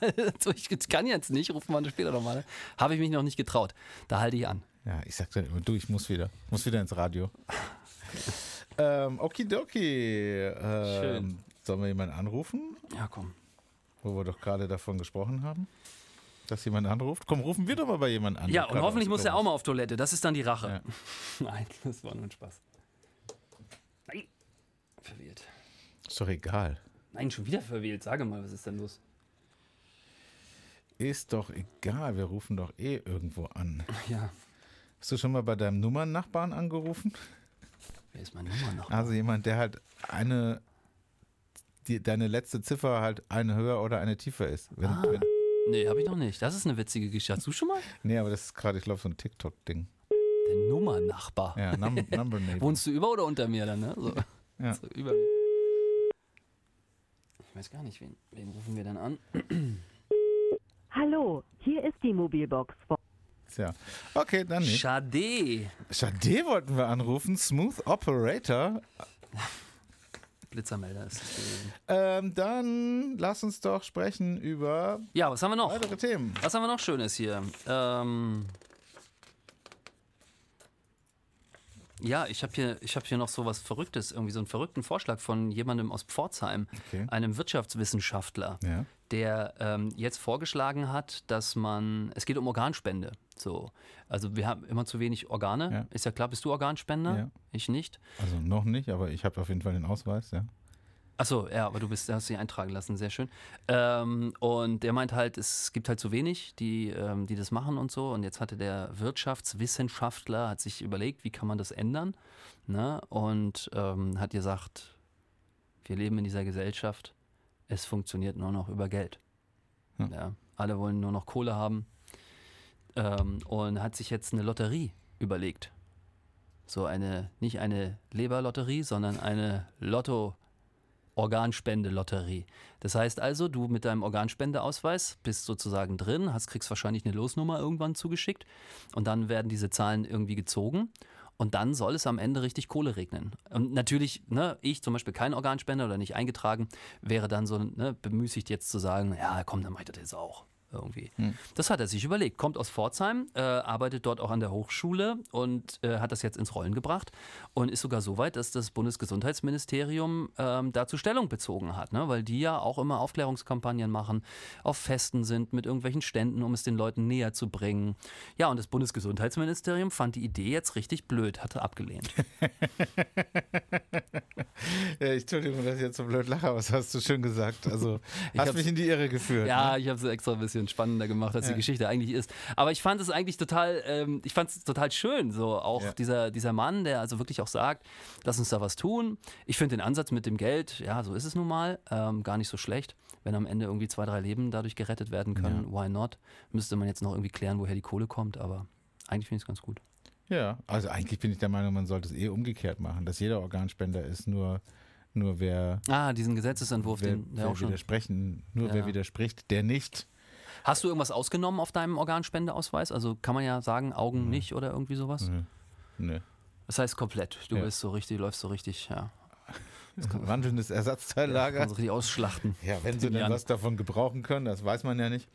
[0.56, 2.46] ich kann jetzt nicht, rufen wir später nochmal,
[2.78, 3.74] habe ich mich noch nicht getraut.
[4.08, 4.64] Da halte ich an.
[4.86, 6.30] ja, ich sag dann immer, du, ich muss wieder.
[6.50, 7.30] Muss wieder ins Radio.
[8.80, 10.38] Ähm, okidoki.
[10.46, 11.38] Ähm, Schön.
[11.64, 13.34] Sollen wir jemanden anrufen, Ja, komm.
[14.02, 15.68] wo wir doch gerade davon gesprochen haben?
[16.48, 17.28] Dass jemand anruft?
[17.28, 18.50] Komm, rufen wir doch mal bei jemandem an.
[18.50, 19.96] Ja, der und hoffentlich muss Klo er auch mal auf Toilette.
[19.98, 20.68] Das ist dann die Rache.
[20.70, 20.82] Ja.
[21.52, 22.60] Nein, das war nur ein Spaß.
[24.08, 24.24] Nein.
[25.04, 25.44] Verwählt.
[26.08, 26.80] Ist doch egal.
[27.12, 28.02] Nein, schon wieder verwählt.
[28.04, 29.00] Sage mal, was ist denn los?
[30.98, 33.84] Ist doch egal, wir rufen doch eh irgendwo an.
[34.10, 34.30] Ja,
[35.00, 37.14] Hast du schon mal bei deinem Nummernnachbarn angerufen?
[38.14, 38.90] Wer ist meine Nummer noch?
[38.90, 40.62] Also jemand, der halt eine,
[41.88, 44.70] die, deine letzte Ziffer halt eine höher oder eine tiefer ist.
[44.76, 45.04] Wenn, Ah.
[45.08, 45.22] wenn,
[45.70, 46.42] Nee, habe ich noch nicht.
[46.42, 47.34] Das ist eine witzige Geschichte.
[47.36, 47.80] Hast du schon mal?
[48.02, 49.88] nee, aber das ist gerade, ich glaube, so ein TikTok-Ding.
[50.48, 51.56] Der Nummernachbar.
[51.60, 52.62] Ja, num Number Neighbor.
[52.62, 53.94] Wohnst du über oder unter mir dann, ne?
[53.96, 54.14] So,
[54.58, 54.74] Ja.
[54.74, 55.28] so über mir.
[57.48, 59.20] Ich weiß gar nicht, wen, wen rufen wir dann an?
[60.92, 62.98] Hallo, hier ist die Mobilbox von
[63.60, 63.74] Tja.
[64.14, 64.80] Okay, dann nicht.
[64.80, 65.70] Schade.
[65.92, 67.36] Schade wollten wir anrufen.
[67.36, 68.82] Smooth Operator.
[70.50, 71.22] Blitzermelder ist.
[71.90, 75.74] Ähm, dann lass uns doch sprechen über Ja, was haben wir noch?
[75.74, 76.34] weitere Themen.
[76.42, 77.44] Was haben wir noch Schönes hier?
[77.68, 78.46] Ähm
[82.02, 84.84] ja, ich habe hier, ich hab hier noch so was Verrücktes, irgendwie so einen verrückten
[84.84, 87.06] Vorschlag von jemandem aus Pforzheim, Okay.
[87.10, 88.86] einem Wirtschaftswissenschaftler, Ja.
[89.12, 93.12] der ähm, jetzt vorgeschlagen hat, dass man, es geht um Organspende.
[93.42, 93.72] So,
[94.08, 95.72] also wir haben immer zu wenig Organe.
[95.72, 95.86] Ja.
[95.92, 97.18] Ist ja klar, bist du Organspender?
[97.18, 97.32] Ja.
[97.52, 98.00] Ich nicht.
[98.20, 100.46] Also noch nicht, aber ich habe auf jeden Fall den Ausweis, ja.
[101.20, 103.30] Achso, ja, aber du bist, hast dich eintragen lassen, sehr schön.
[103.68, 107.78] Ähm, und der meint halt, es gibt halt zu wenig, die, ähm, die das machen
[107.78, 108.14] und so.
[108.14, 112.16] Und jetzt hatte der Wirtschaftswissenschaftler, hat sich überlegt, wie kann man das ändern?
[112.68, 113.02] Ne?
[113.10, 114.98] Und ähm, hat gesagt,
[115.84, 117.14] wir leben in dieser Gesellschaft,
[117.68, 119.20] es funktioniert nur noch über Geld.
[119.98, 120.08] Ja.
[120.08, 121.86] Ja, alle wollen nur noch Kohle haben.
[122.96, 125.72] Ähm, und hat sich jetzt eine Lotterie überlegt.
[126.66, 130.36] So eine, nicht eine Leberlotterie, sondern eine Lotto-
[131.20, 132.46] Organspendelotterie.
[132.80, 137.60] Das heißt also, du mit deinem Organspendeausweis bist sozusagen drin, hast, kriegst wahrscheinlich eine Losnummer
[137.60, 138.46] irgendwann zugeschickt
[138.96, 140.94] und dann werden diese Zahlen irgendwie gezogen
[141.36, 143.32] und dann soll es am Ende richtig Kohle regnen.
[143.50, 146.70] Und natürlich, ne, ich zum Beispiel kein Organspender oder nicht eingetragen,
[147.02, 150.16] wäre dann so ne, bemüßigt jetzt zu sagen, ja komm, dann mach ich das jetzt
[150.16, 150.46] auch.
[150.72, 151.12] Irgendwie.
[151.56, 152.38] Das hat er sich überlegt.
[152.38, 156.38] Kommt aus Pforzheim, äh, arbeitet dort auch an der Hochschule und äh, hat das jetzt
[156.38, 157.12] ins Rollen gebracht
[157.56, 162.08] und ist sogar so weit, dass das Bundesgesundheitsministerium ähm, dazu Stellung bezogen hat, ne?
[162.08, 164.24] weil die ja auch immer Aufklärungskampagnen machen,
[164.64, 167.96] auf Festen sind mit irgendwelchen Ständen, um es den Leuten näher zu bringen.
[168.38, 172.14] Ja, und das Bundesgesundheitsministerium fand die Idee jetzt richtig blöd, hatte abgelehnt.
[175.00, 177.68] Ja, ich Entschuldigung, dass ich jetzt so blöd lache, aber das hast du schön gesagt.
[177.68, 178.00] Also
[178.38, 179.48] hast mich in die Irre geführt.
[179.48, 179.80] Ja, ne?
[179.80, 181.54] ich habe es extra ein bisschen spannender gemacht, als Ja.
[181.54, 182.34] die Geschichte eigentlich ist.
[182.56, 185.92] Aber ich fand es eigentlich total, ähm, ich fand es total schön, so auch Ja.
[185.94, 187.86] dieser, dieser Mann, der also wirklich auch sagt,
[188.24, 189.18] lass uns da was tun.
[189.46, 192.38] Ich finde den Ansatz mit dem Geld, ja, so ist es nun mal, ähm, gar
[192.38, 192.96] nicht so schlecht.
[193.24, 196.18] Wenn am Ende irgendwie zwei, drei Leben dadurch gerettet werden können, why not?
[196.52, 198.66] Müsste man jetzt noch irgendwie klären, woher die Kohle kommt, aber
[199.08, 199.82] eigentlich finde ich es ganz gut.
[200.30, 203.42] Ja, also eigentlich bin ich der Meinung, man sollte es eh umgekehrt machen, dass jeder
[203.42, 204.62] Organspender ist, nur,
[205.14, 207.68] nur wer, Ah, diesen Gesetzesentwurf, wer, den der wer auch schon.
[207.70, 208.86] widersprechen, nur wer Ja.
[208.86, 210.08] widerspricht, der nicht.
[210.64, 212.92] Hast du irgendwas ausgenommen auf deinem Organspendeausweis?
[212.92, 215.30] Also kann man ja sagen, Augen nicht oder irgendwie sowas?
[215.30, 215.42] Nö.
[215.98, 216.20] Nö.
[216.68, 217.40] Das heißt komplett.
[217.50, 217.64] Du Ja.
[217.64, 219.10] bist so richtig, du läufst so richtig, ja.
[220.14, 221.60] Wandelndes Ja, Ersatzteillager.
[221.60, 222.56] kann so richtig ausschlachten.
[222.62, 225.28] Ja, wenn sie Den denn was davon gebrauchen können, das weiß man ja nicht.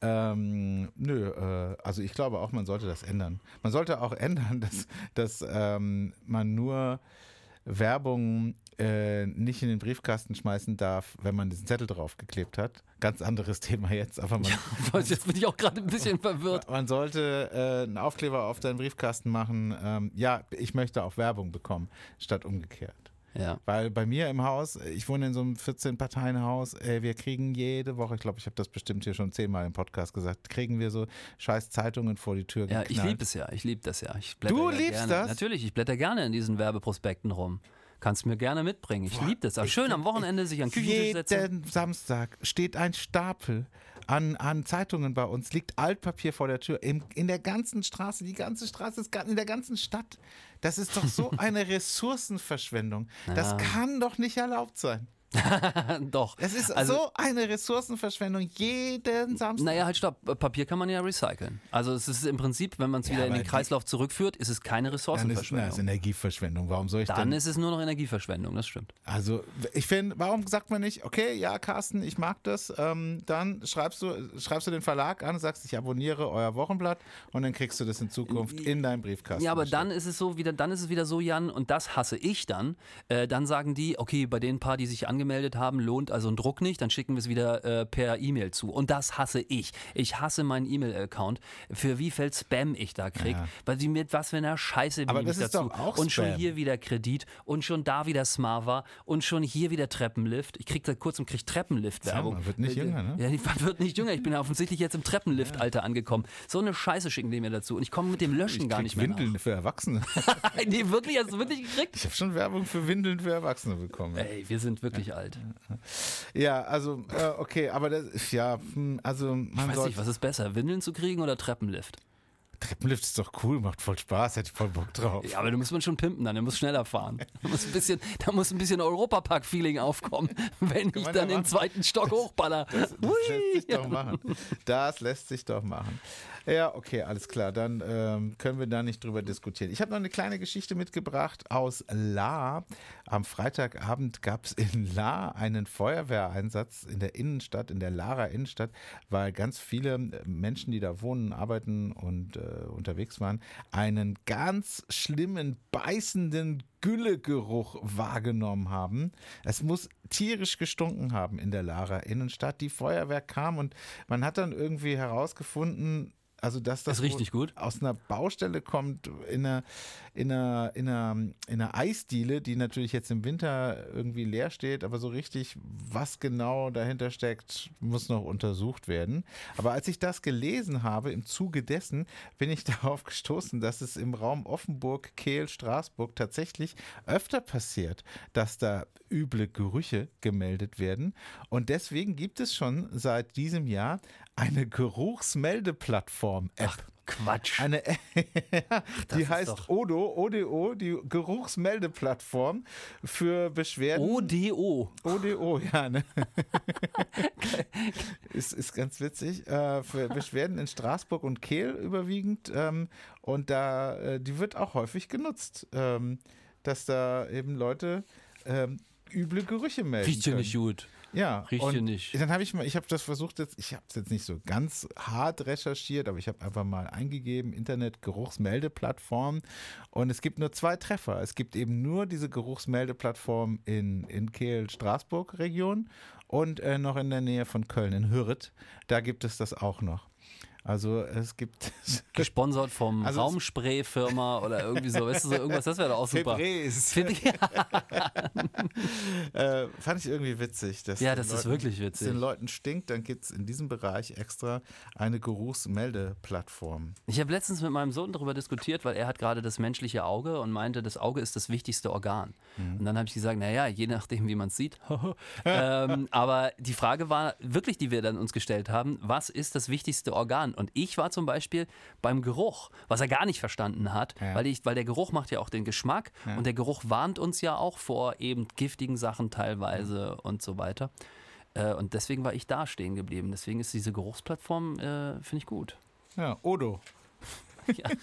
[0.00, 3.40] Ähm, nö, äh, also ich glaube auch, man sollte das ändern.
[3.62, 7.00] Man sollte auch ändern, dass, dass ähm, man nur
[7.64, 12.82] Werbung äh, nicht in den Briefkasten schmeißen darf, wenn man diesen Zettel draufgeklebt hat.
[13.00, 14.52] Ganz anderes Thema jetzt, aber man,
[15.04, 16.68] Jetzt bin ich auch gerade ein bisschen verwirrt.
[16.68, 19.74] man sollte äh, einen Aufkleber auf deinen Briefkasten machen.
[19.82, 22.94] Ähm, ja, ich möchte auch Werbung bekommen, statt umgekehrt.
[23.38, 23.58] Ja.
[23.66, 27.98] Weil bei mir im Haus, ich wohne in so einem 14-Parteien-Haus, ey, wir kriegen jede
[27.98, 30.90] Woche, ich glaube, ich habe das bestimmt hier schon zehnmal im Podcast gesagt, kriegen wir
[30.90, 33.08] so scheiß Zeitungen vor die Tür Ja, ich geknallt.
[33.10, 33.52] liebe es ja.
[33.52, 34.14] Ich liebe das ja.
[34.18, 35.08] Ich Du ja liebst gerne.
[35.12, 35.28] das?
[35.28, 37.60] Natürlich, ich blätter gerne in diesen Werbeprospekten rum.
[38.00, 39.06] Kannst mir gerne mitbringen.
[39.06, 39.58] Ich liebe das.
[39.58, 41.40] Aber schön am Wochenende sich an Küchentisch setzen.
[41.40, 43.66] Jeden Samstag steht ein Stapel
[44.06, 48.24] an, an Zeitungen bei uns, liegt Altpapier vor der Tür, in, in der ganzen Straße,
[48.24, 50.18] die ganze Straße ist in der ganzen Stadt.
[50.60, 53.08] Das ist doch so eine Ressourcenverschwendung.
[53.34, 53.56] Das Ja.
[53.56, 55.08] kann doch nicht erlaubt sein.
[56.10, 56.36] Doch.
[56.38, 59.64] Es ist Also- so eine Ressourcenverschwendung jeden Samstag.
[59.64, 60.16] Naja, halt stopp.
[60.38, 61.60] Papier kann man ja recyceln.
[61.70, 64.48] Also es ist im Prinzip, wenn man es Ja, wieder in den Kreislauf zurückführt, ist
[64.48, 65.68] es keine dann ist, Ressourcenverschwendung.
[65.68, 66.68] ist Energieverschwendung.
[66.68, 67.38] Warum soll ich Dann denn?
[67.38, 68.92] ist es nur noch Energieverschwendung, das stimmt.
[69.04, 73.62] Also, ich finde, warum sagt man nicht, okay, ja, Carsten, ich mag das, ähm, dann
[73.64, 76.98] schreibst du, schreibst du den Verlag an, sagst, ich abonniere euer Wochenblatt
[77.32, 79.42] und dann kriegst du das in Zukunft in deinen Briefkasten.
[79.44, 81.96] Ja, aber dann ist es so wieder, dann ist es wieder so, Jan, und das
[81.96, 82.76] hasse ich dann.
[83.08, 85.25] Äh, dann sagen die, okay, bei den paar, die sich angemeldet
[85.56, 88.70] haben, lohnt also ein Druck nicht, dann schicken wir es wieder äh, per E-Mail zu.
[88.70, 89.72] Und das hasse ich.
[89.94, 93.48] Ich hasse meinen E-Mail-Account, für wie viel Spam ich da krieg, Ja.
[93.64, 95.70] weil sie mit was für einer Scheiße liebe ich dazu.
[95.96, 100.56] und schon hier wieder Kredit und schon da wieder Smava und schon hier wieder Treppenlift.
[100.58, 102.34] Ich krieg seit kurzem krieg Treppenlift-Werbung.
[102.34, 103.16] Man wird nicht Äh, jünger, ne?
[103.18, 104.12] Ja, man wird nicht jünger.
[104.12, 106.24] Ich bin offensichtlich jetzt im Treppenlift-Alter angekommen.
[106.48, 107.76] So eine Scheiße schicken die mir dazu.
[107.76, 109.08] Und ich komme mit dem Löschen ich gar nicht mehr.
[109.08, 110.00] Windeln für Erwachsene.
[110.00, 110.54] Nach.
[110.66, 111.96] nee, wirklich, hast du wirklich gekriegt?
[111.96, 114.16] Ich habe schon Werbung für Windeln für Erwachsene bekommen.
[114.16, 115.38] Ey, wir sind wirklich alt.
[116.34, 120.06] Ja, also, äh, okay, aber das ist ja, hm, also man Ich weiß nicht, was
[120.08, 121.98] ist besser, Windeln zu kriegen oder Treppenlift?
[122.60, 125.24] Treppenlift ist doch cool, macht voll Spaß, hätte ich voll Bock drauf.
[125.30, 127.18] Ja, aber da muss man schon pimpen dann, der muss schneller fahren.
[127.42, 131.44] Da muss ein bisschen, da muss ein bisschen Europapark-Feeling aufkommen, wenn ich dann machen.
[131.44, 132.66] zweiten Stock hochballer.
[132.70, 133.52] Das lässt Hui.
[133.54, 134.18] sich doch machen.
[134.64, 136.00] Das lässt sich doch machen.
[136.46, 137.50] Ja, okay, alles klar.
[137.50, 139.72] Dann ähm, können wir da nicht drüber diskutieren.
[139.72, 142.64] Ich habe noch eine kleine Geschichte mitgebracht aus La.
[143.04, 148.70] Am Freitagabend gab es in La einen Feuerwehreinsatz in der Innenstadt, in der Lara Innenstadt,
[149.10, 153.40] weil ganz viele Menschen, die da wohnen, arbeiten und äh, unterwegs waren,
[153.72, 159.10] einen ganz schlimmen, beißenden Güllegeruch wahrgenommen haben.
[159.42, 162.60] Es muss tierisch gestunken haben in der Lara Innenstadt.
[162.60, 163.74] Die Feuerwehr kam und
[164.06, 166.12] man hat dann irgendwie herausgefunden,
[166.46, 167.52] also dass das Ist richtig gut.
[167.56, 169.64] aus einer Baustelle kommt, in einer,
[170.14, 171.16] in, einer, in, einer,
[171.48, 176.20] in einer Eisdiele, die natürlich jetzt im Winter irgendwie leer steht, aber so richtig, was
[176.20, 179.24] genau dahinter steckt, muss noch untersucht werden.
[179.56, 182.06] Aber als ich das gelesen habe, im Zuge dessen,
[182.38, 188.04] bin ich darauf gestoßen, dass es im Raum Offenburg, Kehl, Straßburg tatsächlich öfter passiert,
[188.34, 191.12] dass da üble Gerüche gemeldet werden.
[191.48, 194.00] Und deswegen gibt es schon seit diesem Jahr
[194.36, 196.84] eine Geruchsmeldeplattform-App.
[197.06, 197.60] Quatsch.
[197.60, 197.82] Eine,
[199.16, 202.64] die heißt doch- Odo, ODO, die Geruchsmeldeplattform
[203.04, 204.08] für Beschwerden.
[204.10, 204.90] ODO.
[205.04, 206.04] ODO, ja, ne?
[208.32, 209.46] ist, ist ganz witzig.
[209.46, 212.50] Äh, für Beschwerden in Straßburg und Kehl überwiegend.
[212.52, 212.88] Ähm,
[213.20, 216.18] und da, äh, die wird auch häufig genutzt, ähm,
[216.64, 218.02] dass da eben Leute
[218.46, 218.78] ähm,
[219.12, 220.10] üble Gerüche melden.
[220.10, 220.38] Riecht können.
[220.38, 220.88] nicht gut.
[221.12, 222.14] Ja, Riecht und hier nicht.
[222.14, 224.40] Dann habe ich mal, ich habe das versucht jetzt, ich habe es jetzt nicht so
[224.44, 229.40] ganz hart recherchiert, aber ich habe einfach mal eingegeben, Internet Geruchsmeldeplattform
[229.90, 231.20] und es gibt nur zwei Treffer.
[231.22, 235.88] Es gibt eben nur diese Geruchsmeldeplattform in, in Kehl-Straßburg-Region
[236.28, 238.52] und äh, noch in der Nähe von Köln, in Hürth.
[238.88, 240.08] Da gibt es das auch noch.
[240.66, 241.72] Also es gibt
[242.12, 245.06] Gesponsert vom Also Raumspray-Firma oder irgendwie so.
[245.06, 246.36] Weißt du, so irgendwas, das wäre doch auch super.
[246.36, 246.80] Febreze.
[246.92, 247.24] Finde ich-
[249.34, 250.82] äh, fand ich irgendwie witzig.
[250.82, 252.08] Dass Ja, den das ist Leuten- wirklich wenn es witzig.
[252.08, 254.60] den Leuten stinkt, dann gibt es in diesem Bereich extra
[254.96, 256.94] eine Geruchsmeldeplattform.
[257.06, 260.40] Ich habe letztens mit meinem Sohn darüber diskutiert, weil er hat gerade das menschliche Auge
[260.40, 262.34] und meinte, das Auge ist das wichtigste Organ.
[262.56, 262.78] Mhm.
[262.78, 264.78] Und dann habe ich gesagt, naja, je nachdem, wie man es sieht.
[265.44, 269.68] ähm, aber die Frage war wirklich, die wir dann uns gestellt haben, was ist das
[269.68, 270.54] wichtigste Organ?
[270.56, 271.66] Und ich war zum Beispiel
[272.02, 274.34] beim Geruch, was er gar nicht verstanden hat, Ja.
[274.34, 277.40] weil, ich, weil der Geruch macht ja auch den Geschmack und der Geruch warnt uns
[277.40, 280.90] ja auch vor eben giftigen Sachen teilweise und so weiter.
[281.54, 283.30] Äh, Und deswegen war ich da stehen geblieben.
[283.30, 285.76] Deswegen ist diese Geruchsplattform, äh, finde ich gut.
[286.16, 286.80] Ja, Odo.
[287.66, 287.90] Ja.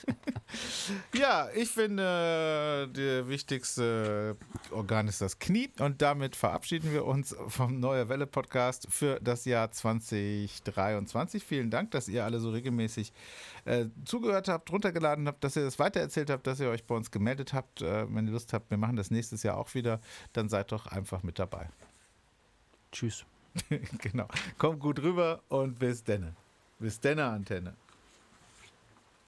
[1.16, 4.38] Ja, ich finde, der wichtigste
[4.72, 5.72] Organ ist das Knie.
[5.80, 11.44] Und damit verabschieden wir uns vom Neue Welle Podcast für das Jahr 2023.
[11.44, 13.14] Vielen Dank, dass ihr alle so regelmäßig
[13.66, 17.10] äh, zugehört habt, runtergeladen habt, dass ihr das weitererzählt habt, dass ihr euch bei uns
[17.10, 17.82] gemeldet habt.
[17.82, 20.02] Äh, wenn ihr Lust habt, wir machen das nächstes Jahr auch wieder,
[20.34, 21.70] dann seid doch einfach mit dabei.
[22.92, 23.26] Tschüss.
[24.00, 24.28] genau.
[24.58, 26.36] Kommt gut rüber und bis denne.
[26.80, 27.76] Bis denne, Antenne.